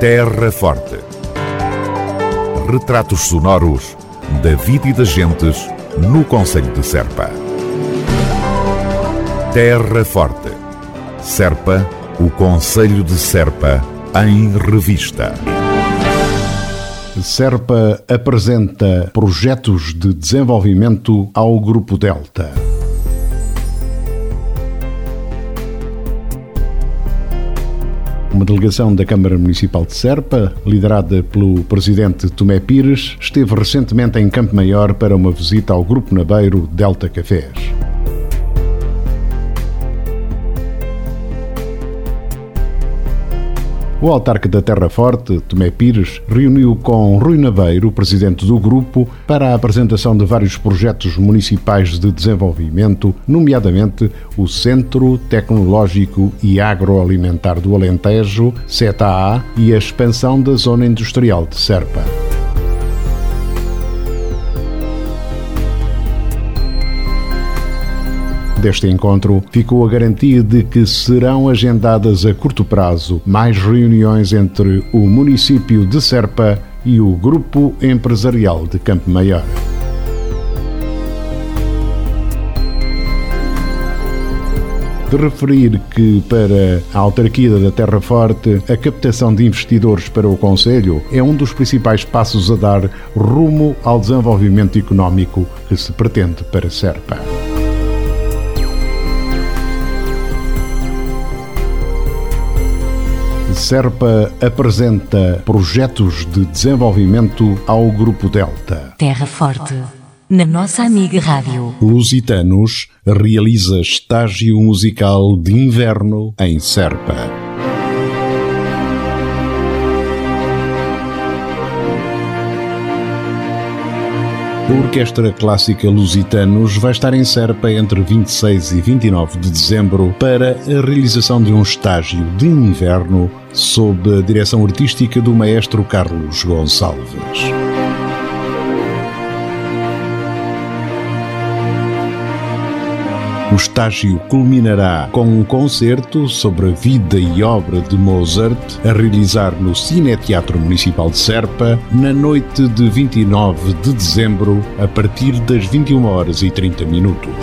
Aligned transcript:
Terra 0.00 0.50
Forte. 0.50 0.98
Retratos 2.72 3.20
sonoros 3.28 3.94
da 4.42 4.54
vida 4.54 4.88
e 4.88 4.94
das 4.94 5.08
gentes 5.08 5.68
no 5.98 6.24
Conselho 6.24 6.72
de 6.72 6.82
Serpa. 6.82 7.30
Terra 9.52 10.02
Forte. 10.02 10.48
Serpa, 11.20 11.86
o 12.18 12.30
Conselho 12.30 13.04
de 13.04 13.12
Serpa, 13.12 13.84
em 14.24 14.56
revista. 14.56 15.34
Serpa 17.22 18.02
apresenta 18.08 19.10
projetos 19.12 19.92
de 19.92 20.14
desenvolvimento 20.14 21.28
ao 21.34 21.60
Grupo 21.60 21.98
Delta. 21.98 22.69
Uma 28.40 28.46
delegação 28.46 28.94
da 28.94 29.04
Câmara 29.04 29.36
Municipal 29.36 29.84
de 29.84 29.94
Serpa, 29.94 30.54
liderada 30.64 31.22
pelo 31.22 31.62
presidente 31.64 32.26
Tomé 32.30 32.58
Pires, 32.58 33.14
esteve 33.20 33.54
recentemente 33.54 34.18
em 34.18 34.30
Campo 34.30 34.56
Maior 34.56 34.94
para 34.94 35.14
uma 35.14 35.30
visita 35.30 35.74
ao 35.74 35.84
Grupo 35.84 36.14
Nabeiro 36.14 36.66
Delta 36.72 37.06
Cafés. 37.06 37.69
O 44.02 44.10
autarca 44.10 44.48
da 44.48 44.62
Terra 44.62 44.88
Forte, 44.88 45.40
Tomé 45.40 45.70
Pires, 45.70 46.22
reuniu 46.26 46.74
com 46.74 47.18
Rui 47.18 47.36
Naveiro, 47.36 47.92
presidente 47.92 48.46
do 48.46 48.58
grupo, 48.58 49.06
para 49.26 49.50
a 49.50 49.54
apresentação 49.54 50.16
de 50.16 50.24
vários 50.24 50.56
projetos 50.56 51.18
municipais 51.18 51.98
de 51.98 52.10
desenvolvimento, 52.10 53.14
nomeadamente 53.28 54.10
o 54.38 54.48
Centro 54.48 55.18
Tecnológico 55.28 56.32
e 56.42 56.58
Agroalimentar 56.58 57.60
do 57.60 57.74
Alentejo, 57.74 58.54
CETA-A, 58.66 59.42
e 59.58 59.74
a 59.74 59.76
expansão 59.76 60.40
da 60.40 60.54
Zona 60.54 60.86
Industrial 60.86 61.46
de 61.46 61.56
Serpa. 61.56 62.29
Deste 68.60 68.86
encontro 68.86 69.42
ficou 69.50 69.86
a 69.86 69.90
garantia 69.90 70.42
de 70.42 70.62
que 70.62 70.86
serão 70.86 71.48
agendadas 71.48 72.26
a 72.26 72.34
curto 72.34 72.64
prazo 72.64 73.20
mais 73.24 73.56
reuniões 73.56 74.32
entre 74.32 74.84
o 74.92 74.98
município 74.98 75.86
de 75.86 76.00
Serpa 76.00 76.58
e 76.84 77.00
o 77.00 77.10
Grupo 77.12 77.74
Empresarial 77.80 78.66
de 78.66 78.78
Campo 78.78 79.10
Maior. 79.10 79.44
de 85.10 85.16
referir 85.16 85.80
que, 85.92 86.22
para 86.28 86.80
a 86.94 86.98
autarquia 87.00 87.58
da 87.58 87.72
Terra 87.72 88.00
Forte, 88.00 88.62
a 88.68 88.76
captação 88.76 89.34
de 89.34 89.44
investidores 89.44 90.08
para 90.08 90.28
o 90.28 90.36
Conselho 90.36 91.02
é 91.10 91.20
um 91.20 91.34
dos 91.34 91.52
principais 91.52 92.04
passos 92.04 92.48
a 92.48 92.54
dar 92.54 92.88
rumo 93.16 93.74
ao 93.82 93.98
desenvolvimento 93.98 94.78
económico 94.78 95.44
que 95.68 95.76
se 95.76 95.90
pretende 95.90 96.44
para 96.44 96.70
Serpa. 96.70 97.18
Serpa 103.60 104.32
apresenta 104.40 105.42
projetos 105.44 106.24
de 106.32 106.46
desenvolvimento 106.46 107.60
ao 107.66 107.92
Grupo 107.92 108.26
Delta. 108.30 108.94
Terra 108.96 109.26
Forte, 109.26 109.74
na 110.30 110.46
nossa 110.46 110.82
amiga 110.82 111.20
Rádio. 111.20 111.74
Lusitanos 111.80 112.88
realiza 113.06 113.78
estágio 113.78 114.58
musical 114.58 115.36
de 115.36 115.52
inverno 115.52 116.34
em 116.40 116.58
Serpa. 116.58 117.29
A 124.70 124.72
Orquestra 124.72 125.32
Clássica 125.32 125.90
Lusitanos 125.90 126.76
vai 126.76 126.92
estar 126.92 127.12
em 127.12 127.24
Serpa 127.24 127.72
entre 127.72 128.00
26 128.02 128.70
e 128.70 128.80
29 128.80 129.40
de 129.40 129.50
dezembro 129.50 130.14
para 130.16 130.52
a 130.52 130.86
realização 130.86 131.42
de 131.42 131.52
um 131.52 131.60
estágio 131.60 132.24
de 132.36 132.46
inverno 132.46 133.28
sob 133.52 134.18
a 134.18 134.22
direção 134.22 134.64
artística 134.64 135.20
do 135.20 135.34
maestro 135.34 135.82
Carlos 135.82 136.44
Gonçalves. 136.44 137.10
O 143.52 143.56
estágio 143.56 144.20
culminará 144.28 145.08
com 145.10 145.22
um 145.22 145.42
concerto 145.42 146.28
sobre 146.28 146.68
a 146.68 146.72
vida 146.72 147.18
e 147.18 147.42
obra 147.42 147.80
de 147.80 147.98
Mozart, 147.98 148.56
a 148.84 148.92
realizar 148.92 149.52
no 149.60 149.74
Cine 149.74 150.16
Teatro 150.16 150.56
Municipal 150.56 151.10
de 151.10 151.18
Serpa, 151.18 151.76
na 151.90 152.12
noite 152.12 152.68
de 152.68 152.88
29 152.88 153.72
de 153.82 153.92
dezembro, 153.92 154.64
a 154.78 154.86
partir 154.86 155.32
das 155.40 155.66
21 155.66 156.04
horas 156.04 156.42
e 156.42 156.50
30 156.50 156.84
minutos. 156.84 157.34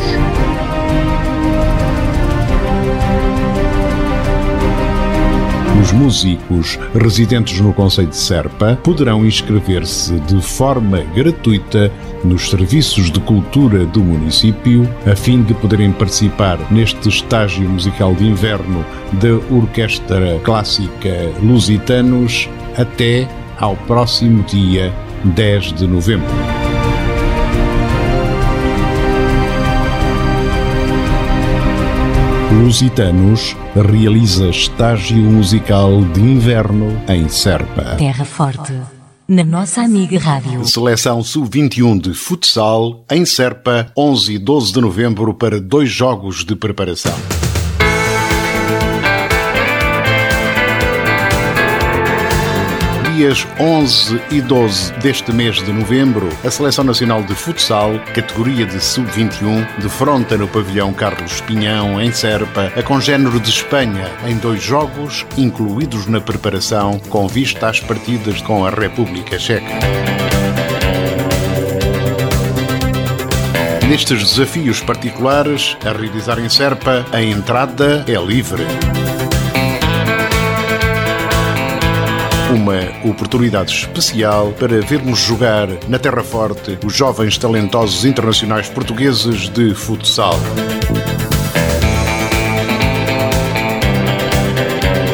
Os 5.88 5.94
músicos 5.94 6.78
residentes 6.94 7.62
no 7.62 7.74
Conselho 7.74 8.10
de 8.10 8.18
Serpa 8.18 8.78
poderão 8.84 9.26
inscrever-se 9.26 10.20
de 10.20 10.42
forma 10.42 11.00
gratuita 11.16 11.90
nos 12.26 12.50
serviços 12.50 13.10
de 13.10 13.22
cultura 13.22 13.86
do 13.86 14.02
município, 14.02 14.86
a 15.10 15.16
fim 15.16 15.42
de 15.44 15.54
poderem 15.54 15.94
participar 15.94 16.60
neste 16.70 17.08
estágio 17.08 17.70
musical 17.70 18.14
de 18.14 18.26
inverno 18.26 18.84
da 19.14 19.56
Orquestra 19.56 20.38
Clássica 20.44 21.32
Lusitanos 21.42 22.50
até 22.78 23.26
ao 23.58 23.78
próximo 23.78 24.44
dia 24.44 24.94
10 25.24 25.72
de 25.72 25.88
novembro. 25.88 26.67
Lusitanos 32.58 33.56
realiza 33.76 34.50
estágio 34.50 35.18
musical 35.18 36.02
de 36.06 36.20
inverno 36.20 37.00
em 37.08 37.30
Serpa. 37.30 37.96
Terra 37.98 38.26
Forte, 38.26 38.74
na 39.28 39.44
nossa 39.44 39.82
amiga 39.82 40.18
Rádio. 40.18 40.66
Seleção 40.66 41.24
Sub-21 41.24 42.02
de 42.02 42.14
futsal 42.16 43.06
em 43.12 43.26
Serpa, 43.26 43.92
11 43.96 44.34
e 44.34 44.40
12 44.40 44.74
de 44.74 44.82
novembro 44.82 45.34
para 45.36 45.62
dois 45.62 45.90
jogos 45.90 46.44
de 46.44 46.56
preparação. 46.56 47.14
Dias 53.18 53.48
11 53.60 54.22
e 54.30 54.40
12 54.40 54.94
deste 55.00 55.34
mês 55.34 55.56
de 55.56 55.74
novembro, 55.74 56.30
a 56.46 56.52
Seleção 56.52 56.84
Nacional 56.84 57.24
de 57.24 57.34
Futsal, 57.34 58.00
categoria 58.14 58.64
de 58.64 58.80
Sub-21, 58.80 59.80
defronta 59.80 60.38
no 60.38 60.48
pavilhão 60.48 60.94
Carlos 60.94 61.42
Pinhão, 61.42 62.00
em 62.00 62.12
Serpa, 62.12 62.72
a 62.76 62.84
congénero 62.84 63.40
de 63.40 63.50
Espanha, 63.50 64.12
em 64.28 64.38
dois 64.38 64.62
jogos, 64.62 65.26
incluídos 65.36 66.06
na 66.06 66.22
preparação, 66.22 67.00
com 67.10 67.28
vista 67.28 67.68
às 67.70 67.80
partidas 67.80 68.40
com 68.40 68.64
a 68.64 68.70
República 68.70 69.40
Checa. 69.40 69.80
Nestes 73.90 74.22
desafios 74.22 74.80
particulares, 74.80 75.76
a 75.84 75.92
realizar 75.92 76.38
em 76.38 76.50
Serpa, 76.50 77.04
a 77.12 77.20
entrada 77.20 78.06
é 78.08 78.24
livre. 78.24 78.64
Uma 82.50 83.10
oportunidade 83.10 83.74
especial 83.74 84.54
para 84.54 84.80
vermos 84.80 85.20
jogar 85.20 85.68
na 85.90 86.00
Terra 86.00 86.24
Forte 86.24 86.80
os 86.86 86.96
jovens 86.96 87.38
talentosos 87.38 88.06
internacionais 88.06 88.70
portugueses 88.70 89.50
de 89.50 89.76
futsal. 89.76 90.40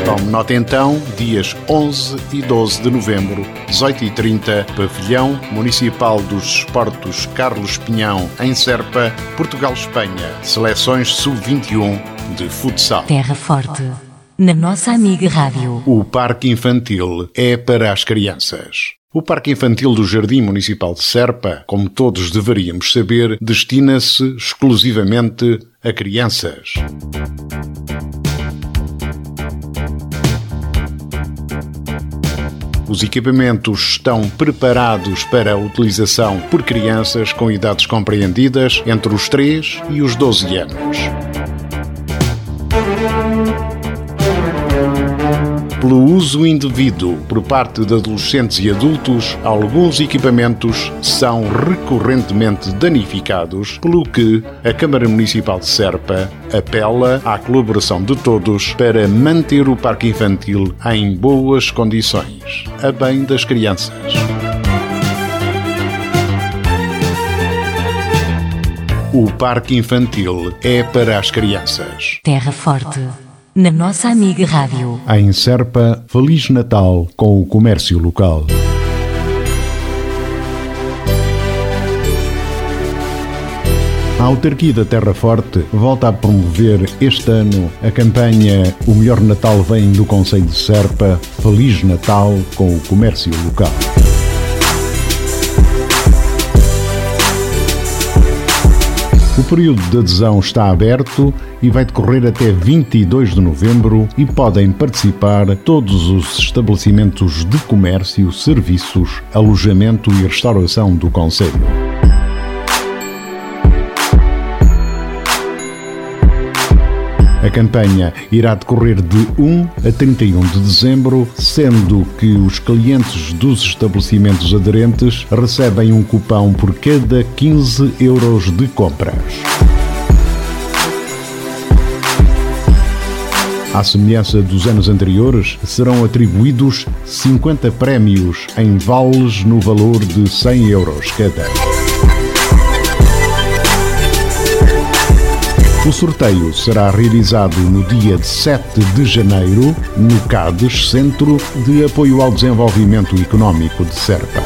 Tome 0.05 0.29
nota 0.29 0.53
então, 0.53 1.01
dias 1.17 1.55
11 1.67 2.17
e 2.33 2.41
12 2.43 2.83
de 2.83 2.91
novembro, 2.91 3.41
18h30, 3.67 4.65
Pavilhão 4.75 5.39
Municipal 5.51 6.21
dos 6.21 6.43
Esportos 6.43 7.25
Carlos 7.33 7.77
Pinhão, 7.77 8.29
em 8.39 8.53
Serpa, 8.53 9.11
Portugal-Espanha. 9.35 10.35
Seleções 10.43 11.15
Sub-21 11.15 11.99
de 12.35 12.47
futsal. 12.47 13.03
Terra 13.05 13.33
Forte 13.33 14.12
na 14.37 14.53
nossa 14.53 14.91
amiga 14.91 15.29
Rádio. 15.29 15.83
O 15.85 16.03
Parque 16.03 16.49
Infantil 16.49 17.29
é 17.35 17.55
para 17.57 17.91
as 17.91 18.03
crianças. 18.03 18.93
O 19.13 19.21
Parque 19.21 19.51
Infantil 19.51 19.93
do 19.93 20.03
Jardim 20.05 20.41
Municipal 20.41 20.95
de 20.95 21.03
Serpa, 21.03 21.63
como 21.67 21.87
todos 21.87 22.31
deveríamos 22.31 22.91
saber, 22.91 23.37
destina-se 23.39 24.35
exclusivamente 24.35 25.59
a 25.83 25.93
crianças. 25.93 26.73
Os 32.89 33.03
equipamentos 33.03 33.91
estão 33.91 34.27
preparados 34.29 35.23
para 35.25 35.53
a 35.53 35.57
utilização 35.57 36.39
por 36.51 36.63
crianças 36.63 37.31
com 37.31 37.51
idades 37.51 37.85
compreendidas 37.85 38.83
entre 38.85 39.13
os 39.13 39.29
3 39.29 39.81
e 39.91 40.01
os 40.01 40.15
12 40.15 40.57
anos. 40.57 41.42
Pelo 45.83 46.01
uso 46.01 46.47
indevido 46.47 47.17
por 47.27 47.43
parte 47.43 47.83
de 47.83 47.93
adolescentes 47.93 48.57
e 48.59 48.71
adultos, 48.71 49.37
alguns 49.43 49.99
equipamentos 49.99 50.89
são 51.01 51.43
recorrentemente 51.49 52.71
danificados, 52.75 53.79
pelo 53.79 54.03
que 54.03 54.41
a 54.63 54.71
Câmara 54.71 55.09
Municipal 55.09 55.59
de 55.59 55.65
Serpa 55.65 56.31
apela 56.57 57.21
à 57.25 57.37
colaboração 57.37 58.01
de 58.01 58.15
todos 58.15 58.73
para 58.75 59.05
manter 59.09 59.67
o 59.67 59.75
parque 59.75 60.07
infantil 60.07 60.73
em 60.85 61.17
boas 61.17 61.69
condições, 61.69 62.63
a 62.81 62.89
bem 62.89 63.25
das 63.25 63.43
crianças. 63.43 63.91
O 69.13 69.29
parque 69.33 69.75
infantil 69.75 70.53
é 70.63 70.81
para 70.81 71.19
as 71.19 71.29
crianças. 71.29 72.21
Terra 72.23 72.53
Forte, 72.53 73.01
na 73.55 73.71
nossa 73.71 74.09
amiga 74.09 74.45
Rádio. 74.45 74.99
Em 75.07 75.31
Serpa, 75.31 76.03
Feliz 76.07 76.49
Natal 76.49 77.07
com 77.15 77.41
o 77.41 77.45
comércio 77.45 77.99
local. 77.99 78.47
A 84.19 84.23
autarquia 84.23 84.71
da 84.73 84.85
Terra 84.85 85.13
Forte 85.13 85.65
volta 85.73 86.07
a 86.07 86.13
promover 86.13 86.89
este 87.01 87.29
ano 87.29 87.69
a 87.83 87.91
campanha 87.91 88.73
O 88.87 88.95
Melhor 88.95 89.19
Natal 89.19 89.61
vem 89.61 89.91
do 89.91 90.05
Conselho 90.05 90.45
de 90.45 90.55
Serpa, 90.55 91.19
Feliz 91.41 91.83
Natal 91.83 92.33
com 92.55 92.73
o 92.73 92.79
comércio 92.87 93.31
local. 93.43 93.71
Período 99.55 99.83
de 99.91 99.99
adesão 99.99 100.39
está 100.39 100.71
aberto 100.71 101.31
e 101.61 101.69
vai 101.69 101.85
decorrer 101.85 102.25
até 102.25 102.51
22 102.51 103.35
de 103.35 103.41
novembro 103.41 104.09
e 104.17 104.25
podem 104.25 104.71
participar 104.71 105.55
todos 105.57 106.09
os 106.09 106.39
estabelecimentos 106.39 107.45
de 107.45 107.59
comércio, 107.59 108.31
serviços, 108.31 109.21
alojamento 109.31 110.09
e 110.09 110.23
restauração 110.23 110.95
do 110.95 111.07
Conselho. 111.11 111.61
A 117.43 117.49
campanha 117.49 118.13
irá 118.31 118.55
decorrer 118.55 119.01
de 119.01 119.27
1 119.37 119.67
a 119.85 119.91
31 119.91 120.39
de 120.39 120.59
dezembro, 120.59 121.27
sendo 121.37 122.05
que 122.17 122.31
os 122.37 122.57
clientes 122.57 123.33
dos 123.33 123.61
estabelecimentos 123.63 124.53
aderentes 124.53 125.27
recebem 125.29 125.91
um 125.91 126.01
cupão 126.01 126.53
por 126.53 126.73
cada 126.73 127.21
15 127.21 127.95
euros 127.99 128.49
de 128.49 128.65
compras. 128.69 129.15
À 133.73 133.83
semelhança 133.83 134.41
dos 134.41 134.65
anos 134.65 134.87
anteriores, 134.87 135.57
serão 135.65 136.05
atribuídos 136.05 136.85
50 137.05 137.71
prémios 137.71 138.47
em 138.57 138.77
vales 138.77 139.43
no 139.43 139.59
valor 139.59 139.99
de 139.99 140.29
100 140.29 140.69
euros 140.69 141.11
cada. 141.11 141.72
O 145.85 145.91
sorteio 145.91 146.53
será 146.53 146.89
realizado 146.91 147.57
no 147.57 147.83
dia 147.83 148.17
7 148.17 148.79
de 148.95 149.03
janeiro 149.03 149.75
no 149.97 150.19
CADES, 150.29 150.89
Centro 150.89 151.35
de 151.65 151.83
Apoio 151.83 152.21
ao 152.21 152.31
Desenvolvimento 152.31 153.13
Económico 153.21 153.83
de 153.83 153.93
Serpa. 153.93 154.41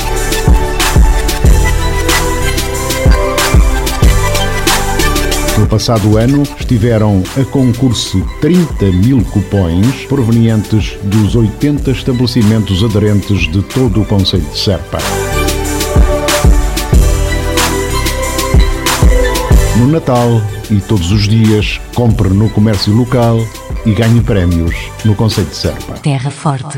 No 5.60 5.68
passado 5.68 6.18
ano 6.18 6.42
estiveram 6.60 7.22
a 7.40 7.46
concurso 7.46 8.20
30 8.42 8.86
mil 8.86 9.24
cupões 9.26 10.06
provenientes 10.08 10.98
dos 11.04 11.36
80 11.36 11.92
estabelecimentos 11.92 12.84
aderentes 12.84 13.42
de 13.52 13.62
todo 13.62 14.02
o 14.02 14.06
Conselho 14.06 14.46
de 14.46 14.58
Serpa. 14.58 14.98
No 19.88 19.94
Natal 19.94 20.42
e 20.70 20.82
todos 20.82 21.14
os 21.14 21.30
dias, 21.30 21.80
compre 21.96 22.28
no 22.28 22.50
comércio 22.50 22.94
local 22.94 23.38
e 23.86 23.94
ganhe 23.94 24.20
prémios 24.20 24.76
no 25.06 25.16
Conselho 25.16 25.48
de 25.48 25.56
Serpa. 25.56 25.94
Terra 25.94 26.30
Forte, 26.30 26.78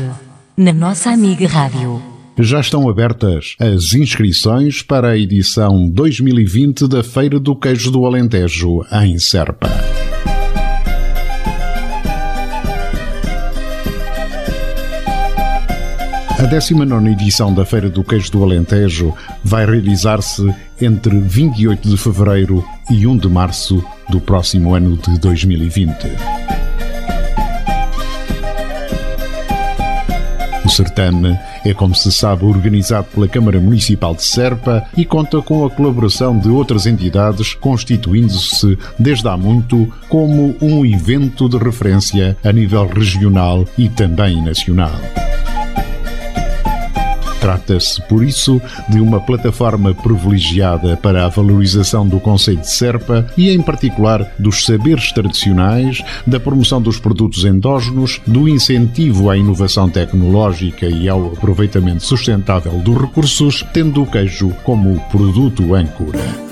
na 0.56 0.72
nossa 0.72 1.10
amiga 1.10 1.48
Rádio. 1.48 2.00
Já 2.38 2.60
estão 2.60 2.88
abertas 2.88 3.56
as 3.58 3.94
inscrições 3.94 4.80
para 4.80 5.08
a 5.08 5.18
edição 5.18 5.90
2020 5.90 6.86
da 6.86 7.02
Feira 7.02 7.40
do 7.40 7.56
Queijo 7.56 7.90
do 7.90 8.06
Alentejo, 8.06 8.78
em 8.92 9.18
Serpa. 9.18 9.68
A 16.40 16.46
19 16.46 17.10
edição 17.10 17.52
da 17.52 17.66
Feira 17.66 17.90
do 17.90 18.02
Queijo 18.02 18.32
do 18.32 18.42
Alentejo 18.42 19.14
vai 19.44 19.66
realizar-se 19.66 20.42
entre 20.80 21.20
28 21.20 21.86
de 21.86 21.98
fevereiro 21.98 22.64
e 22.90 23.06
1 23.06 23.18
de 23.18 23.28
março 23.28 23.84
do 24.08 24.18
próximo 24.22 24.74
ano 24.74 24.96
de 24.96 25.20
2020. 25.20 26.06
O 30.64 30.68
certame 30.70 31.38
é, 31.62 31.74
como 31.74 31.94
se 31.94 32.10
sabe, 32.10 32.46
organizado 32.46 33.08
pela 33.14 33.28
Câmara 33.28 33.60
Municipal 33.60 34.14
de 34.14 34.24
Serpa 34.24 34.82
e 34.96 35.04
conta 35.04 35.42
com 35.42 35.66
a 35.66 35.70
colaboração 35.70 36.38
de 36.38 36.48
outras 36.48 36.86
entidades, 36.86 37.52
constituindo-se 37.52 38.78
desde 38.98 39.28
há 39.28 39.36
muito 39.36 39.92
como 40.08 40.56
um 40.62 40.86
evento 40.86 41.50
de 41.50 41.58
referência 41.58 42.34
a 42.42 42.50
nível 42.50 42.86
regional 42.86 43.66
e 43.76 43.90
também 43.90 44.42
nacional. 44.42 44.90
Trata-se, 47.50 48.00
por 48.02 48.22
isso, 48.22 48.62
de 48.88 49.00
uma 49.00 49.20
plataforma 49.20 49.92
privilegiada 49.92 50.96
para 50.96 51.26
a 51.26 51.28
valorização 51.28 52.06
do 52.06 52.20
conceito 52.20 52.60
de 52.60 52.70
Serpa 52.70 53.26
e, 53.36 53.50
em 53.50 53.60
particular, 53.60 54.24
dos 54.38 54.64
saberes 54.64 55.10
tradicionais, 55.10 56.00
da 56.24 56.38
promoção 56.38 56.80
dos 56.80 57.00
produtos 57.00 57.44
endógenos, 57.44 58.20
do 58.24 58.48
incentivo 58.48 59.30
à 59.30 59.36
inovação 59.36 59.90
tecnológica 59.90 60.86
e 60.86 61.08
ao 61.08 61.26
aproveitamento 61.26 62.04
sustentável 62.04 62.78
dos 62.78 62.96
recursos, 62.96 63.64
tendo 63.74 64.04
o 64.04 64.06
queijo 64.06 64.50
como 64.62 65.00
produto 65.10 65.74
âncora. 65.74 66.49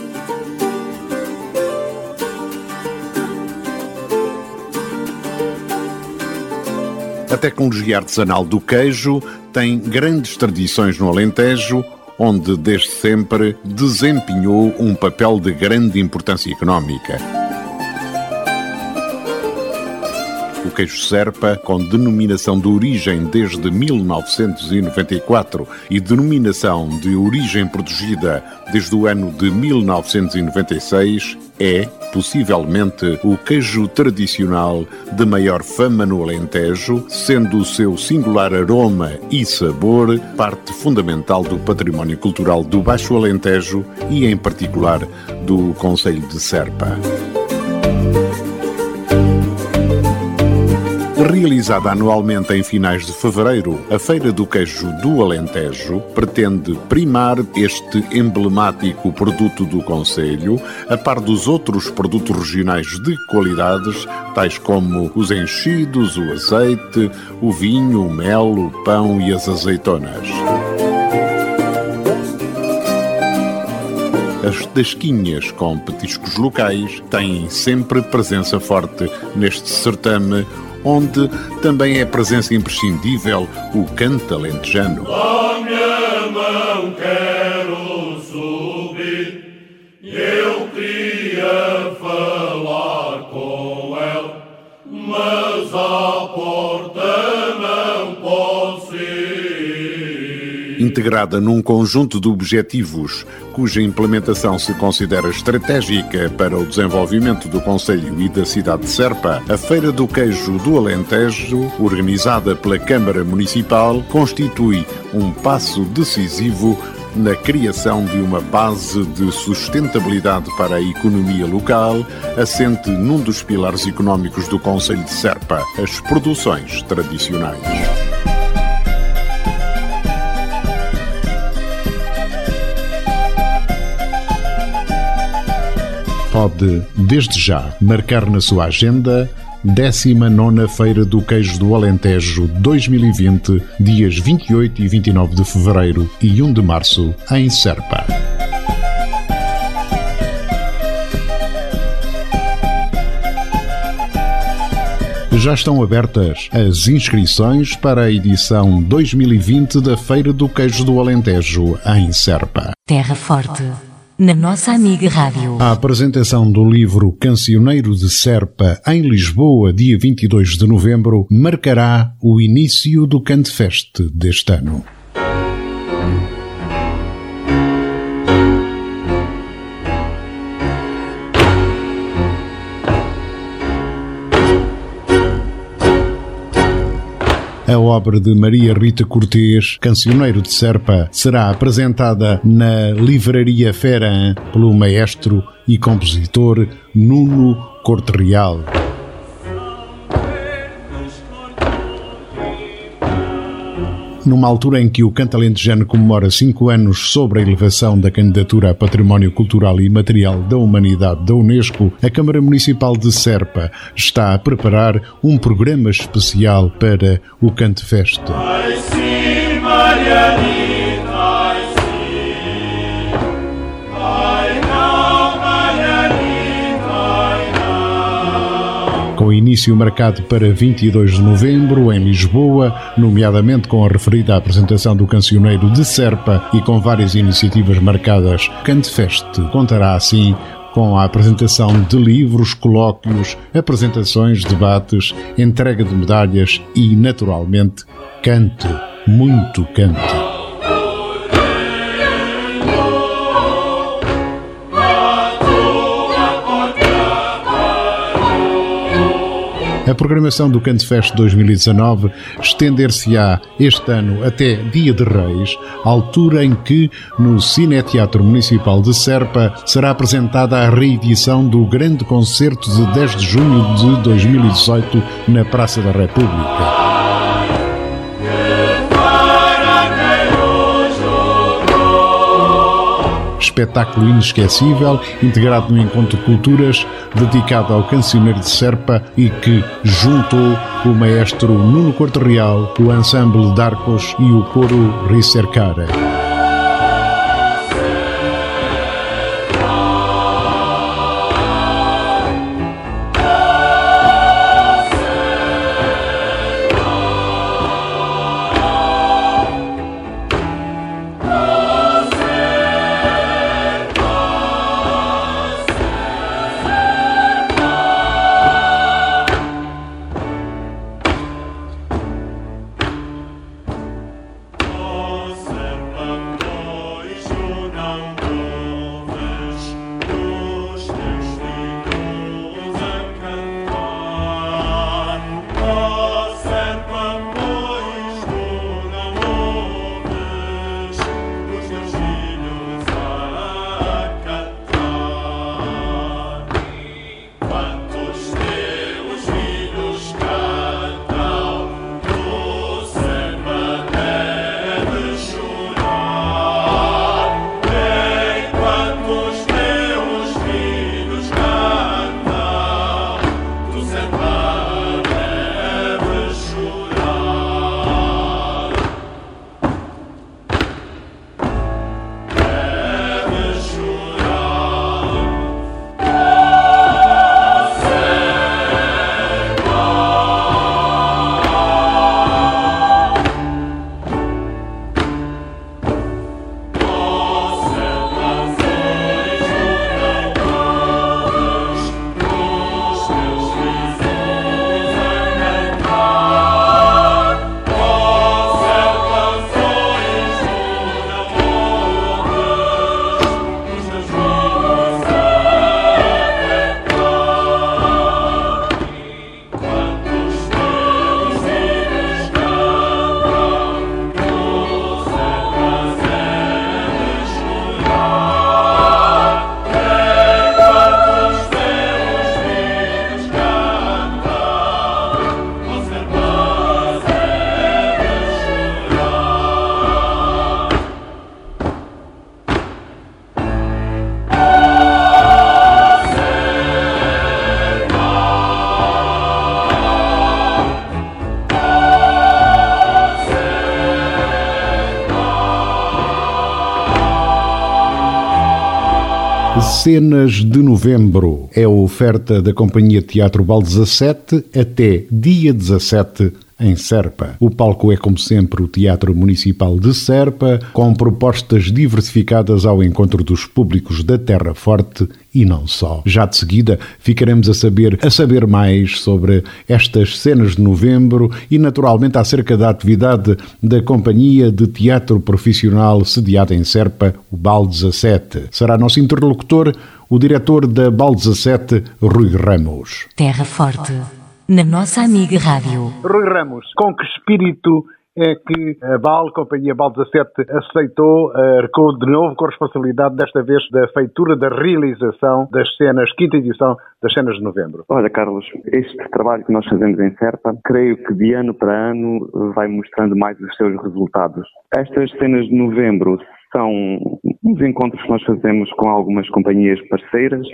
A 7.38 7.40
tecnologia 7.40 7.98
artesanal 7.98 8.44
do 8.44 8.60
queijo 8.60 9.22
tem 9.52 9.78
grandes 9.78 10.36
tradições 10.36 10.98
no 10.98 11.08
Alentejo, 11.08 11.84
onde 12.18 12.56
desde 12.56 12.88
sempre 12.88 13.56
desempenhou 13.64 14.74
um 14.76 14.92
papel 14.92 15.38
de 15.38 15.52
grande 15.52 16.00
importância 16.00 16.50
económica. 16.50 17.16
O 20.66 20.70
queijo 20.72 20.98
Serpa, 20.98 21.54
com 21.54 21.78
denominação 21.78 22.58
de 22.58 22.66
origem 22.66 23.26
desde 23.26 23.70
1994 23.70 25.68
e 25.88 26.00
denominação 26.00 26.88
de 26.98 27.14
origem 27.14 27.68
protegida 27.68 28.42
desde 28.72 28.96
o 28.96 29.06
ano 29.06 29.30
de 29.30 29.48
1996, 29.48 31.38
é, 31.58 31.86
possivelmente, 32.12 33.18
o 33.22 33.36
queijo 33.36 33.88
tradicional 33.88 34.86
de 35.12 35.24
maior 35.24 35.62
fama 35.62 36.06
no 36.06 36.22
Alentejo, 36.22 37.04
sendo 37.08 37.58
o 37.58 37.64
seu 37.64 37.96
singular 37.96 38.54
aroma 38.54 39.12
e 39.30 39.44
sabor 39.44 40.18
parte 40.36 40.72
fundamental 40.72 41.42
do 41.42 41.58
património 41.58 42.16
cultural 42.18 42.62
do 42.62 42.82
Baixo 42.82 43.16
Alentejo 43.16 43.84
e, 44.10 44.26
em 44.26 44.36
particular, 44.36 45.00
do 45.44 45.74
Conselho 45.74 46.26
de 46.28 46.40
Serpa. 46.40 46.96
Realizada 51.30 51.90
anualmente 51.90 52.54
em 52.54 52.62
finais 52.62 53.04
de 53.04 53.12
fevereiro, 53.12 53.84
a 53.90 53.98
Feira 53.98 54.32
do 54.32 54.46
Queijo 54.46 54.90
do 55.02 55.22
Alentejo 55.22 56.00
pretende 56.14 56.74
primar 56.88 57.36
este 57.54 58.02
emblemático 58.10 59.12
produto 59.12 59.66
do 59.66 59.82
Conselho, 59.82 60.58
a 60.88 60.96
par 60.96 61.20
dos 61.20 61.46
outros 61.46 61.90
produtos 61.90 62.34
regionais 62.34 62.86
de 63.02 63.14
qualidades, 63.26 64.08
tais 64.34 64.56
como 64.56 65.12
os 65.14 65.30
enchidos, 65.30 66.16
o 66.16 66.32
azeite, 66.32 67.10
o 67.42 67.52
vinho, 67.52 68.06
o 68.06 68.10
mel, 68.10 68.46
o 68.46 68.70
pão 68.82 69.20
e 69.20 69.30
as 69.30 69.46
azeitonas. 69.50 70.26
As 74.48 74.64
tasquinhas 74.66 75.50
com 75.50 75.78
petiscos 75.78 76.38
locais 76.38 77.02
têm 77.10 77.50
sempre 77.50 78.00
presença 78.00 78.58
forte 78.58 79.10
neste 79.36 79.68
certame 79.68 80.46
onde 80.88 81.28
também 81.60 82.00
é 82.00 82.04
presença 82.06 82.54
imprescindível 82.54 83.46
o 83.74 83.84
canto 83.94 84.34
alentejano. 84.34 85.04
Minha 85.04 86.30
mão 86.32 86.94
quero 86.96 88.20
subir, 88.22 88.67
integrada 100.98 101.40
num 101.40 101.62
conjunto 101.62 102.20
de 102.20 102.26
objetivos 102.26 103.24
cuja 103.52 103.80
implementação 103.80 104.58
se 104.58 104.74
considera 104.74 105.28
estratégica 105.28 106.28
para 106.30 106.58
o 106.58 106.66
desenvolvimento 106.66 107.48
do 107.48 107.60
Conselho 107.60 108.20
e 108.20 108.28
da 108.28 108.44
cidade 108.44 108.82
de 108.82 108.88
Serpa, 108.88 109.40
a 109.48 109.56
Feira 109.56 109.92
do 109.92 110.08
Queijo 110.08 110.58
do 110.58 110.76
Alentejo, 110.76 111.70
organizada 111.78 112.56
pela 112.56 112.80
Câmara 112.80 113.22
Municipal, 113.22 114.02
constitui 114.08 114.84
um 115.14 115.32
passo 115.32 115.84
decisivo 115.84 116.76
na 117.14 117.36
criação 117.36 118.04
de 118.04 118.18
uma 118.18 118.40
base 118.40 119.04
de 119.04 119.30
sustentabilidade 119.30 120.50
para 120.56 120.76
a 120.76 120.82
economia 120.82 121.46
local, 121.46 122.04
assente 122.36 122.90
num 122.90 123.20
dos 123.20 123.40
pilares 123.40 123.86
económicos 123.86 124.48
do 124.48 124.58
Conselho 124.58 125.04
de 125.04 125.10
Serpa, 125.10 125.64
as 125.80 126.00
produções 126.00 126.82
tradicionais. 126.82 127.87
Pode, 136.38 136.84
desde 136.94 137.36
já, 137.36 137.74
marcar 137.80 138.30
na 138.30 138.40
sua 138.40 138.66
agenda 138.66 139.28
19 139.64 140.68
Feira 140.68 141.04
do 141.04 141.20
Queijo 141.20 141.58
do 141.58 141.74
Alentejo 141.74 142.46
2020, 142.46 143.60
dias 143.80 144.16
28 144.20 144.80
e 144.80 144.86
29 144.86 145.34
de 145.34 145.44
fevereiro 145.44 146.08
e 146.22 146.40
1 146.40 146.52
de 146.52 146.62
março, 146.62 147.12
em 147.32 147.50
Serpa. 147.50 148.06
Já 155.32 155.54
estão 155.54 155.82
abertas 155.82 156.48
as 156.52 156.86
inscrições 156.86 157.74
para 157.74 158.02
a 158.02 158.12
edição 158.12 158.80
2020 158.80 159.80
da 159.80 159.96
Feira 159.96 160.32
do 160.32 160.48
Queijo 160.48 160.84
do 160.84 161.00
Alentejo, 161.00 161.76
em 161.96 162.12
Serpa. 162.12 162.70
Terra 162.86 163.16
Forte 163.16 163.64
na 164.18 164.34
nossa 164.34 164.72
amiga 164.72 165.08
Rádio. 165.08 165.56
A 165.60 165.70
apresentação 165.70 166.50
do 166.50 166.68
livro 166.68 167.12
Cancioneiro 167.12 167.94
de 167.94 168.10
Serpa 168.10 168.80
em 168.86 169.02
Lisboa, 169.02 169.72
dia 169.72 169.96
22 169.96 170.58
de 170.58 170.66
novembro, 170.66 171.26
marcará 171.30 172.12
o 172.20 172.40
início 172.40 173.06
do 173.06 173.20
Cantefest 173.20 174.02
deste 174.12 174.52
ano. 174.52 174.84
A 187.68 187.78
obra 187.78 188.18
de 188.18 188.34
Maria 188.34 188.72
Rita 188.72 189.04
Cortês, 189.04 189.76
Cancioneiro 189.78 190.40
de 190.40 190.50
Serpa, 190.50 191.06
será 191.12 191.50
apresentada 191.50 192.40
na 192.42 192.92
Livraria 192.92 193.74
Feran 193.74 194.34
pelo 194.54 194.72
maestro 194.72 195.44
e 195.68 195.76
compositor 195.76 196.66
Nuno 196.94 197.56
Corte 197.84 198.10
Real. 198.16 198.64
Numa 204.28 204.46
altura 204.46 204.80
em 204.80 204.88
que 204.88 205.02
o 205.02 205.10
Cantalentejano 205.10 205.86
comemora 205.86 206.30
cinco 206.30 206.68
anos 206.68 207.10
sobre 207.10 207.40
a 207.40 207.42
elevação 207.42 207.98
da 207.98 208.10
candidatura 208.10 208.70
a 208.70 208.74
Património 208.74 209.32
Cultural 209.32 209.80
e 209.80 209.88
Material 209.88 210.40
da 210.42 210.56
Humanidade 210.56 211.24
da 211.24 211.34
Unesco, 211.34 211.92
a 212.02 212.10
Câmara 212.10 212.40
Municipal 212.40 212.96
de 212.96 213.10
Serpa 213.10 213.72
está 213.96 214.34
a 214.34 214.38
preparar 214.38 215.00
um 215.24 215.38
programa 215.38 215.90
especial 215.90 216.70
para 216.70 217.20
o 217.40 217.50
Cantefest. 217.50 218.20
Com 229.28 229.32
início 229.34 229.76
marcado 229.76 230.22
para 230.22 230.50
22 230.50 231.16
de 231.16 231.20
novembro 231.20 231.92
em 231.92 232.02
Lisboa, 232.02 232.74
nomeadamente 232.96 233.68
com 233.68 233.84
a 233.84 233.88
referida 233.88 234.34
apresentação 234.34 234.96
do 234.96 235.06
cancioneiro 235.06 235.70
de 235.70 235.84
Serpa 235.84 236.48
e 236.54 236.62
com 236.62 236.80
várias 236.80 237.14
iniciativas 237.14 237.78
marcadas. 237.78 238.48
Cantefest 238.64 239.38
contará 239.52 239.94
assim 239.94 240.34
com 240.72 240.96
a 240.96 241.04
apresentação 241.04 241.68
de 241.82 241.98
livros, 241.98 242.54
colóquios, 242.54 243.36
apresentações, 243.52 244.42
debates, 244.44 245.14
entrega 245.36 245.84
de 245.84 245.94
medalhas 245.94 246.62
e, 246.74 246.96
naturalmente, 246.96 247.84
cante, 248.22 248.66
muito 249.06 249.62
cante. 249.74 250.27
A 259.88 259.94
programação 259.94 260.50
do 260.50 260.60
Cantefest 260.60 261.16
2019 261.16 262.12
estender-se-á 262.42 263.40
este 263.58 263.90
ano 263.90 264.22
até 264.22 264.56
Dia 264.56 264.92
de 264.92 265.02
Reis, 265.02 265.56
altura 265.82 266.44
em 266.44 266.54
que, 266.54 266.90
no 267.18 267.40
Cineteatro 267.40 268.22
Municipal 268.22 268.82
de 268.82 268.92
Serpa, 268.92 269.54
será 269.64 269.90
apresentada 269.90 270.58
a 270.58 270.68
reedição 270.68 271.48
do 271.48 271.64
grande 271.64 272.04
concerto 272.04 272.70
de 272.70 272.92
10 272.92 273.16
de 273.16 273.26
junho 273.26 273.74
de 273.76 274.02
2018 274.02 275.02
na 275.26 275.44
Praça 275.46 275.80
da 275.80 275.90
República. 275.90 276.87
Espetáculo 283.58 284.08
inesquecível, 284.08 285.00
integrado 285.20 285.72
no 285.72 285.82
Encontro 285.82 286.16
Culturas, 286.18 286.86
dedicado 287.14 287.74
ao 287.74 287.82
cancioneiro 287.84 288.38
de 288.38 288.48
Serpa 288.48 289.02
e 289.16 289.28
que 289.28 289.64
juntou 289.82 290.56
o 290.84 290.88
maestro 290.88 291.52
Nuno 291.52 291.92
Corte 291.92 292.20
Real, 292.20 292.72
o 292.78 292.92
ensemble 292.92 293.52
Darcos 293.54 294.14
e 294.20 294.30
o 294.30 294.44
coro 294.44 295.06
Ricercara. 295.08 296.07
Cenas 449.82 450.32
de 450.32 450.58
Novembro. 450.58 451.48
É 451.54 451.62
a 451.62 451.68
oferta 451.68 452.42
da 452.42 452.52
Companhia 452.52 453.00
Teatro 453.00 453.44
Bal 453.44 453.62
17 453.62 454.46
até 454.52 455.04
dia 455.08 455.52
17 455.52 456.32
em 456.60 456.74
Serpa. 456.76 457.36
O 457.38 457.50
palco 457.50 457.92
é, 457.92 457.96
como 457.96 458.18
sempre, 458.18 458.62
o 458.62 458.68
Teatro 458.68 459.14
Municipal 459.14 459.78
de 459.78 459.94
Serpa, 459.94 460.58
com 460.72 460.92
propostas 460.92 461.64
diversificadas 461.64 462.66
ao 462.66 462.82
encontro 462.82 463.22
dos 463.22 463.46
públicos 463.46 464.02
da 464.02 464.18
Terra 464.18 464.54
Forte 464.54 465.08
e 465.34 465.44
não 465.44 465.66
só. 465.66 466.02
Já 466.04 466.26
de 466.26 466.36
seguida 466.36 466.78
ficaremos 466.98 467.48
a 467.48 467.54
saber, 467.54 467.98
a 468.02 468.10
saber 468.10 468.46
mais 468.46 469.00
sobre 469.00 469.44
estas 469.68 470.18
cenas 470.18 470.56
de 470.56 470.62
novembro 470.62 471.30
e, 471.50 471.58
naturalmente, 471.58 472.18
acerca 472.18 472.56
da 472.56 472.70
atividade 472.70 473.36
da 473.62 473.80
Companhia 473.82 474.50
de 474.50 474.66
Teatro 474.66 475.20
Profissional 475.20 476.04
sediada 476.04 476.54
em 476.54 476.64
Serpa, 476.64 477.14
o 477.30 477.36
BAL 477.36 477.66
17. 477.66 478.48
Será 478.50 478.76
nosso 478.76 478.98
interlocutor 478.98 479.74
o 480.10 480.18
diretor 480.18 480.66
da 480.66 480.90
BAL 480.90 481.14
17, 481.14 481.84
Rui 482.00 482.34
Ramos. 482.34 483.06
Terra 483.14 483.44
Forte 483.44 483.92
na 484.48 484.64
nossa 484.64 485.02
amiga 485.02 485.36
Rádio. 485.36 485.92
Rui 486.02 486.24
Ramos, 486.24 486.64
com 486.74 486.94
que 486.94 487.04
espírito 487.04 487.84
é 488.16 488.34
que 488.34 488.78
a 488.82 488.96
BAL, 488.98 489.30
Companhia 489.32 489.74
BAL 489.74 489.92
17, 489.92 490.30
aceitou, 490.50 491.30
arcou 491.36 491.96
de 491.98 492.10
novo 492.10 492.34
com 492.34 492.46
a 492.46 492.48
responsabilidade, 492.48 493.14
desta 493.14 493.42
vez, 493.42 493.62
da 493.70 493.86
feitura 493.88 494.36
da 494.36 494.48
realização 494.48 495.46
das 495.52 495.68
cenas, 495.76 496.10
quinta 496.14 496.38
edição 496.38 496.76
das 497.02 497.12
cenas 497.12 497.36
de 497.36 497.44
novembro? 497.44 497.84
Olha, 497.90 498.08
Carlos, 498.08 498.46
este 498.72 498.96
trabalho 499.10 499.44
que 499.44 499.52
nós 499.52 499.66
fazemos 499.66 500.00
em 500.00 500.16
Serpa, 500.16 500.54
creio 500.64 500.96
que 500.96 501.14
de 501.14 501.34
ano 501.34 501.52
para 501.52 501.90
ano 501.90 502.52
vai 502.54 502.66
mostrando 502.68 503.14
mais 503.14 503.38
os 503.38 503.54
seus 503.54 503.80
resultados. 503.82 504.48
Estas 504.74 505.10
cenas 505.12 505.46
de 505.46 505.54
novembro 505.54 506.18
são 506.52 506.70
uns 507.44 507.60
encontros 507.60 508.02
que 508.02 508.08
nós 508.08 508.22
fazemos 508.24 508.70
com 508.72 508.88
algumas 508.88 509.28
companhias 509.30 509.80
parceiras. 509.88 510.46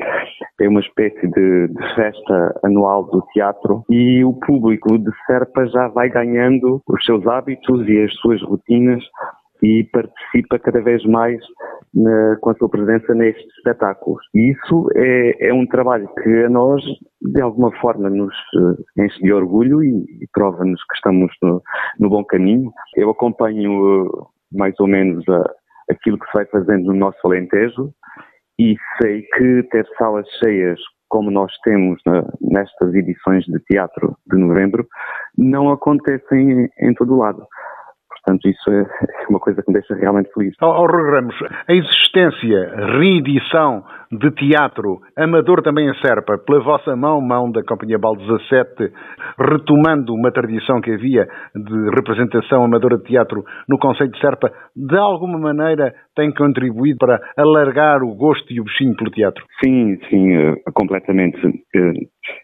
É 0.61 0.69
uma 0.69 0.81
espécie 0.81 1.27
de, 1.29 1.69
de, 1.69 1.95
festa 1.95 2.61
anual 2.65 3.05
do 3.05 3.23
teatro 3.33 3.85
e 3.91 4.25
o 4.25 4.33
público 4.35 4.99
de 4.99 5.11
Serpa 5.27 5.67
já 5.67 5.89
vai 5.89 6.09
ganhando 6.09 6.83
os 6.89 7.05
seus 7.05 7.27
hábitos 7.27 7.89
e 7.89 8.03
as 8.03 8.13
suas 8.15 8.43
rotinas 8.43 9.03
e 9.63 9.85
participa 9.85 10.59
cada 10.59 10.81
vez 10.83 11.05
mais 11.07 11.41
na, 11.95 12.37
com 12.41 12.51
a 12.51 12.55
sua 12.55 12.69
presença 12.69 13.15
nestes 13.15 13.47
espetáculos. 13.57 14.23
E 14.35 14.53
isso 14.53 14.89
é, 14.95 15.49
é, 15.49 15.55
um 15.55 15.67
trabalho 15.67 16.09
que 16.23 16.45
a 16.45 16.51
nós, 16.51 16.83
de 17.23 17.41
alguma 17.41 17.73
forma, 17.81 18.11
nos 18.11 18.35
eh, 18.35 19.05
enche 19.05 19.23
de 19.23 19.33
orgulho 19.33 19.83
e, 19.83 20.05
e 20.23 20.29
prova-nos 20.33 20.81
que 20.85 20.97
estamos 20.97 21.33
no, 21.43 21.63
no, 21.99 22.11
bom 22.11 22.25
caminho. 22.25 22.71
Eu 22.97 23.11
acompanho 23.11 24.07
eh, 24.07 24.09
mais 24.53 24.79
ou 24.81 24.87
menos 24.87 25.27
a, 25.29 25.51
aquilo 25.91 26.19
que 26.19 26.27
se 26.27 26.33
vai 26.35 26.47
fazendo 26.47 26.87
no 26.87 26.95
nosso 26.95 27.19
Alentejo 27.25 27.93
e 28.59 28.77
sei 29.01 29.23
que 29.23 29.63
ter 29.71 29.87
salas 29.99 30.27
cheias 30.43 30.79
como 31.09 31.31
nós 31.31 31.53
temos 31.63 32.01
na, 32.07 32.25
nestas 32.41 32.95
edições 32.95 33.45
de 33.45 33.59
teatro 33.71 34.17
de 34.27 34.39
novembro 34.39 34.87
não 35.37 35.71
acontecem 35.71 36.51
em, 36.51 36.69
em 36.81 36.95
todo 36.95 37.15
o 37.15 37.19
lado. 37.19 37.47
Portanto, 38.09 38.49
isso 38.49 38.71
é 38.71 38.87
uma 39.29 39.39
coisa 39.39 39.63
que 39.63 39.71
me 39.71 39.75
deixa 39.75 39.95
realmente 39.95 40.31
feliz. 40.33 40.55
Oh 40.63 40.87
Ramos, 40.87 41.37
a 41.69 41.73
existência, 41.73 42.75
reedição 42.99 43.85
de 44.11 44.31
teatro 44.33 45.01
amador 45.17 45.63
também 45.63 45.89
em 45.89 45.95
Serpa, 45.95 46.39
pela 46.39 46.63
vossa 46.63 46.95
mão, 46.97 47.21
mão 47.21 47.51
da 47.51 47.63
Companhia 47.63 47.99
Bal 47.99 48.17
17, 48.17 48.93
retomando 49.39 50.15
uma 50.15 50.31
tradição 50.31 50.81
que 50.81 50.93
havia 50.93 51.27
de 51.55 51.91
representação 51.95 52.65
amadora 52.65 52.99
de 52.99 53.05
teatro 53.05 53.45
no 53.69 53.79
Conselho 53.79 54.11
de 54.11 54.21
Serpa, 54.21 54.53
de 54.75 54.97
alguma 54.97 55.39
maneira 55.39 55.95
tem 56.15 56.33
contribuído 56.33 56.99
para 56.99 57.21
alargar 57.37 58.03
o 58.03 58.15
gosto 58.15 58.53
e 58.53 58.61
o 58.61 58.65
bichinho 58.65 58.95
pelo 58.97 59.11
teatro? 59.11 59.45
Sim, 59.63 59.99
sim, 60.09 60.33
eh, 60.33 60.55
completamente. 60.73 61.39
Eh, 61.75 61.93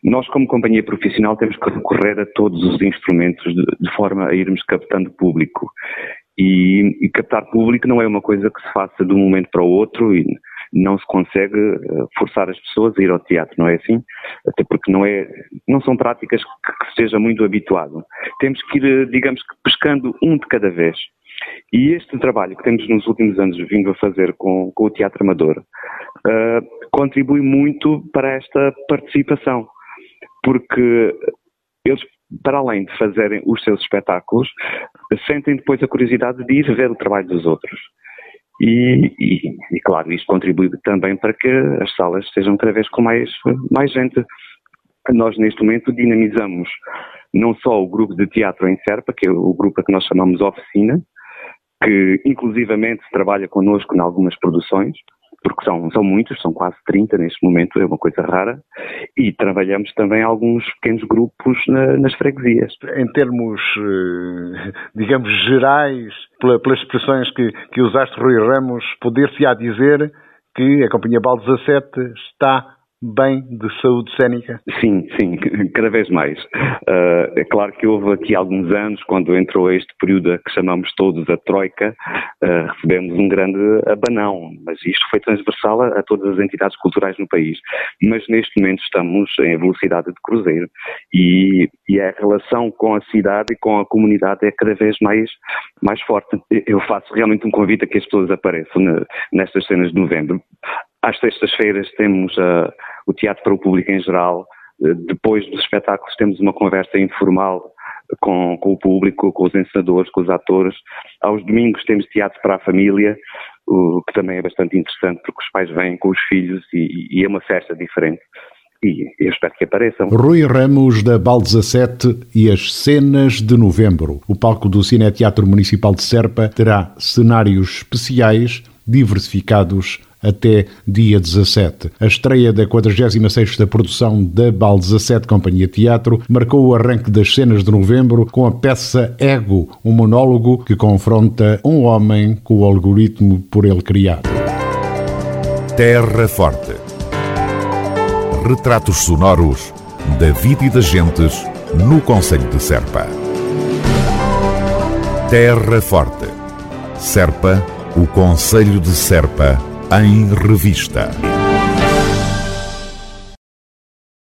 nós, 0.05 0.27
como 0.29 0.46
companhia 0.46 0.85
profissional, 0.85 1.37
temos 1.37 1.57
que 1.57 1.70
recorrer 1.70 2.20
a 2.20 2.27
todos 2.35 2.62
os 2.64 2.83
instrumentos 2.83 3.44
de, 3.55 3.90
forma 3.96 4.29
a 4.29 4.35
irmos 4.35 4.62
captando 4.64 5.11
público. 5.12 5.70
E, 6.38 7.05
e, 7.05 7.11
captar 7.11 7.44
público 7.51 7.87
não 7.87 8.01
é 8.01 8.07
uma 8.07 8.23
coisa 8.23 8.51
que 8.51 8.62
se 8.62 8.73
faça 8.73 9.05
de 9.05 9.12
um 9.12 9.18
momento 9.18 9.49
para 9.53 9.62
o 9.62 9.68
outro 9.68 10.14
e 10.14 10.25
não 10.72 10.98
se 10.98 11.06
consegue 11.06 11.59
eh, 11.59 12.04
forçar 12.18 12.48
as 12.48 12.59
pessoas 12.61 12.96
a 12.96 13.02
ir 13.02 13.11
ao 13.11 13.18
teatro, 13.18 13.54
não 13.59 13.68
é 13.68 13.74
assim? 13.74 14.02
Até 14.46 14.64
porque 14.64 14.90
não, 14.90 15.04
é, 15.04 15.28
não 15.68 15.80
são 15.80 15.96
práticas 15.96 16.42
que, 16.42 16.72
que 16.72 16.94
seja 16.94 17.18
muito 17.18 17.44
habituado. 17.44 18.04
Temos 18.38 18.62
que 18.64 18.78
ir, 18.78 19.11
digamos 19.11 19.42
que, 19.42 19.56
pescando 19.64 20.14
um 20.22 20.37
de 20.37 20.46
cada 20.46 20.70
vez. 20.70 20.96
E 21.72 21.92
este 21.92 22.18
trabalho 22.18 22.56
que 22.56 22.62
temos 22.62 22.87
nos 22.88 23.06
últimos 23.06 23.38
anos 23.38 23.56
vindo 23.68 23.90
a 23.90 23.94
fazer 23.94 24.35
com, 24.37 24.70
com 24.74 24.85
o 24.85 24.90
Teatro 24.90 25.22
Amador 25.22 25.59
uh, 25.59 26.88
contribui 26.92 27.40
muito 27.40 28.02
para 28.12 28.33
esta 28.33 28.74
participação, 28.88 29.66
porque 30.42 31.14
eles, 31.85 32.00
para 32.42 32.59
além 32.59 32.85
de 32.85 32.98
fazerem 32.98 33.42
os 33.46 33.62
seus 33.62 33.80
espetáculos, 33.80 34.48
sentem 35.26 35.56
depois 35.56 35.83
a 35.83 35.88
curiosidade 35.88 36.44
de 36.44 36.54
ir 36.54 36.74
ver 36.74 36.90
o 36.90 36.96
trabalho 36.96 37.26
dos 37.26 37.46
outros. 37.46 37.80
E, 38.61 39.14
e, 39.18 39.57
e, 39.73 39.81
claro, 39.83 40.12
isto 40.12 40.27
contribui 40.27 40.70
também 40.85 41.16
para 41.16 41.33
que 41.33 41.49
as 41.49 41.94
salas 41.94 42.25
estejam 42.27 42.57
cada 42.57 42.73
vez 42.73 42.88
com 42.90 43.03
mais, 43.03 43.31
mais 43.70 43.90
gente. 43.92 44.23
Nós, 45.11 45.37
neste 45.38 45.62
momento, 45.62 45.92
dinamizamos 45.92 46.68
não 47.33 47.55
só 47.55 47.83
o 47.83 47.88
grupo 47.88 48.14
de 48.14 48.27
teatro 48.27 48.68
em 48.68 48.77
Serpa, 48.87 49.14
que 49.16 49.29
é 49.29 49.31
o 49.31 49.55
grupo 49.55 49.81
a 49.81 49.85
que 49.85 49.92
nós 49.92 50.05
chamamos 50.05 50.40
Oficina, 50.40 51.01
que 51.83 52.20
inclusivamente 52.27 53.03
trabalha 53.11 53.49
connosco 53.49 53.96
em 53.96 54.01
algumas 54.01 54.38
produções, 54.38 54.94
porque 55.42 55.64
são, 55.64 55.90
são 55.90 56.03
muitos, 56.03 56.40
são 56.40 56.53
quase 56.53 56.76
30 56.87 57.18
neste 57.18 57.44
momento, 57.44 57.81
é 57.81 57.87
uma 57.87 57.98
coisa 57.98 58.22
rara, 58.22 58.61
e 59.16 59.33
trabalhamos 59.33 59.92
também 59.94 60.22
alguns 60.22 60.64
pequenos 60.74 61.03
grupos 61.05 61.59
na, 61.68 61.96
nas 61.96 62.14
freguesias. 62.14 62.72
Em 62.96 63.07
termos, 63.12 63.61
eh, 63.79 64.72
digamos, 64.94 65.31
gerais, 65.46 66.12
pelas 66.40 66.79
expressões 66.81 67.31
que, 67.33 67.50
que 67.72 67.81
usaste, 67.81 68.18
Rui 68.20 68.38
Ramos, 68.38 68.85
poder-se-á 69.00 69.55
dizer 69.55 70.12
que 70.55 70.85
a 70.85 70.88
Companhia 70.88 71.20
Bal 71.20 71.38
17 71.38 71.88
está 72.33 72.80
bem 73.03 73.41
de 73.41 73.81
saúde 73.81 74.11
cénica? 74.21 74.61
Sim, 74.81 75.07
sim, 75.19 75.37
cada 75.75 75.89
vez 75.89 76.09
mais. 76.11 76.39
Uh, 76.45 77.33
é 77.37 77.45
claro 77.51 77.73
que 77.73 77.87
houve 77.87 78.13
aqui 78.13 78.35
alguns 78.35 78.71
anos, 78.71 79.03
quando 79.05 79.35
entrou 79.37 79.73
este 79.73 79.93
período 79.99 80.39
que 80.39 80.53
chamamos 80.53 80.93
todos 80.97 81.29
a 81.31 81.37
Troika, 81.39 81.95
uh, 82.45 82.73
recebemos 82.75 83.19
um 83.19 83.29
grande 83.29 83.59
abanão, 83.87 84.51
mas 84.65 84.79
isto 84.85 85.07
foi 85.11 85.21
transversal 85.21 85.81
a, 85.83 85.89
a, 85.99 86.03
todas 86.03 86.35
as 86.35 86.45
entidades 86.45 86.77
culturais 86.77 87.17
no 87.19 87.27
país. 87.27 87.59
Mas 88.03 88.23
neste 88.29 88.61
momento 88.61 88.83
estamos 88.83 89.31
em 89.41 89.57
velocidade 89.57 90.09
de 90.09 90.21
cruzeiro 90.23 90.69
e, 91.15 91.69
e 91.89 92.01
a 92.01 92.15
relação 92.19 92.71
com 92.71 92.95
a 92.95 93.01
cidade 93.11 93.55
e 93.55 93.57
com 93.57 93.81
a 93.81 93.87
comunidade 93.87 94.47
é 94.47 94.53
cada 94.53 94.75
vez 94.75 94.97
mais, 95.01 95.31
mais 95.83 96.01
forte. 96.03 96.39
Eu 96.67 96.81
faço 96.81 97.13
realmente 97.15 97.47
um 97.47 97.51
convite 97.51 97.85
a 97.85 97.87
que 97.87 97.99
as 97.99 98.05
pessoas 98.05 98.31
apareçam 98.31 98.83
nestas 99.33 99.67
cenas 99.67 99.91
de 99.91 100.01
novembro. 100.01 100.41
Às 101.03 101.19
sextas-feiras 101.19 101.91
temos 101.93 102.37
uh, 102.37 102.71
o 103.07 103.13
teatro 103.13 103.43
para 103.43 103.55
o 103.55 103.59
público 103.59 103.91
em 103.91 104.01
geral. 104.01 104.47
Uh, 104.81 104.95
depois 104.95 105.49
dos 105.51 105.61
espetáculos 105.61 106.15
temos 106.17 106.39
uma 106.41 106.53
conversa 106.53 106.99
informal 106.99 107.73
com, 108.21 108.59
com, 108.59 108.73
o 108.73 108.79
público, 108.79 109.33
com 109.33 109.47
os 109.47 109.55
encenadores, 109.55 110.11
com 110.11 110.23
os 110.23 110.31
atores. 110.31 110.75
Aos 111.23 111.45
domingos 111.47 111.85
temos 111.85 112.07
teatro 112.07 112.39
para 112.43 112.57
a 112.57 112.61
família, 112.61 113.17
o 113.67 114.03
que 114.07 114.13
também 114.13 114.39
é 114.39 114.43
bastante 114.43 114.77
interessante 114.77 115.21
porque 115.25 115.43
os 115.43 115.51
pais 115.51 115.71
vêm 115.71 115.97
com 115.97 116.11
os 116.11 116.19
filhos 116.29 116.65
e, 116.73 117.21
e 117.21 117.25
é 117.25 117.29
uma 117.29 117.41
festa 117.41 117.75
diferente. 117.75 118.21
E 118.83 119.13
eu 119.19 119.31
espero 119.31 119.53
que 119.55 119.65
apareçam. 119.65 120.09
Rui 120.09 120.43
Ramos, 120.47 121.03
da 121.03 121.19
BAL 121.19 121.43
17 121.43 122.29
e 122.35 122.51
as 122.51 122.73
cenas 122.73 123.35
de 123.35 123.57
novembro. 123.57 124.21
O 124.27 124.35
palco 124.35 124.71
do 124.71 124.83
Cine 124.83 125.11
Teatro 125.13 125.47
Municipal 125.47 125.95
de 125.95 126.03
Serpa 126.03 126.49
terá 126.49 126.95
cenários 126.99 127.83
especiais, 127.83 128.63
diversificados 128.87 130.01
até 130.22 130.66
dia 130.87 131.18
17. 131.18 131.90
A 131.98 132.06
estreia 132.06 132.52
da 132.52 132.66
46ª 132.66 133.66
produção 133.66 134.22
da 134.22 134.52
BAL 134.52 134.78
17 134.78 135.26
Companhia 135.26 135.66
Teatro 135.66 136.22
marcou 136.28 136.66
o 136.66 136.74
arranque 136.74 137.11
das 137.11 137.35
cenas 137.35 137.64
de 137.64 137.70
novembro 137.70 138.26
com 138.26 138.46
a 138.46 138.52
peça 138.52 139.14
Ego, 139.18 139.68
um 139.85 139.92
monólogo 139.92 140.64
que 140.64 140.76
confronta 140.76 141.61
um 141.64 141.85
homem 141.85 142.37
com 142.42 142.61
o 142.61 142.64
algoritmo 142.64 143.40
por 143.50 143.64
ele 143.64 143.83
criado. 143.83 144.28
Terra 145.76 146.28
Forte. 146.28 146.74
Retratos 148.46 148.98
sonoros 148.98 149.72
da 150.18 150.30
vida 150.33 150.64
e 150.64 150.70
das 150.70 150.87
gentes 150.87 151.44
no 151.87 152.00
Conselho 152.00 152.48
de 152.50 152.61
Serpa. 152.61 153.06
Terra 155.30 155.80
Forte. 155.80 156.26
Serpa, 156.98 157.64
o 157.96 158.06
Conselho 158.06 158.80
de 158.80 158.90
Serpa 158.90 159.69
em 159.98 160.33
revista. 160.33 161.11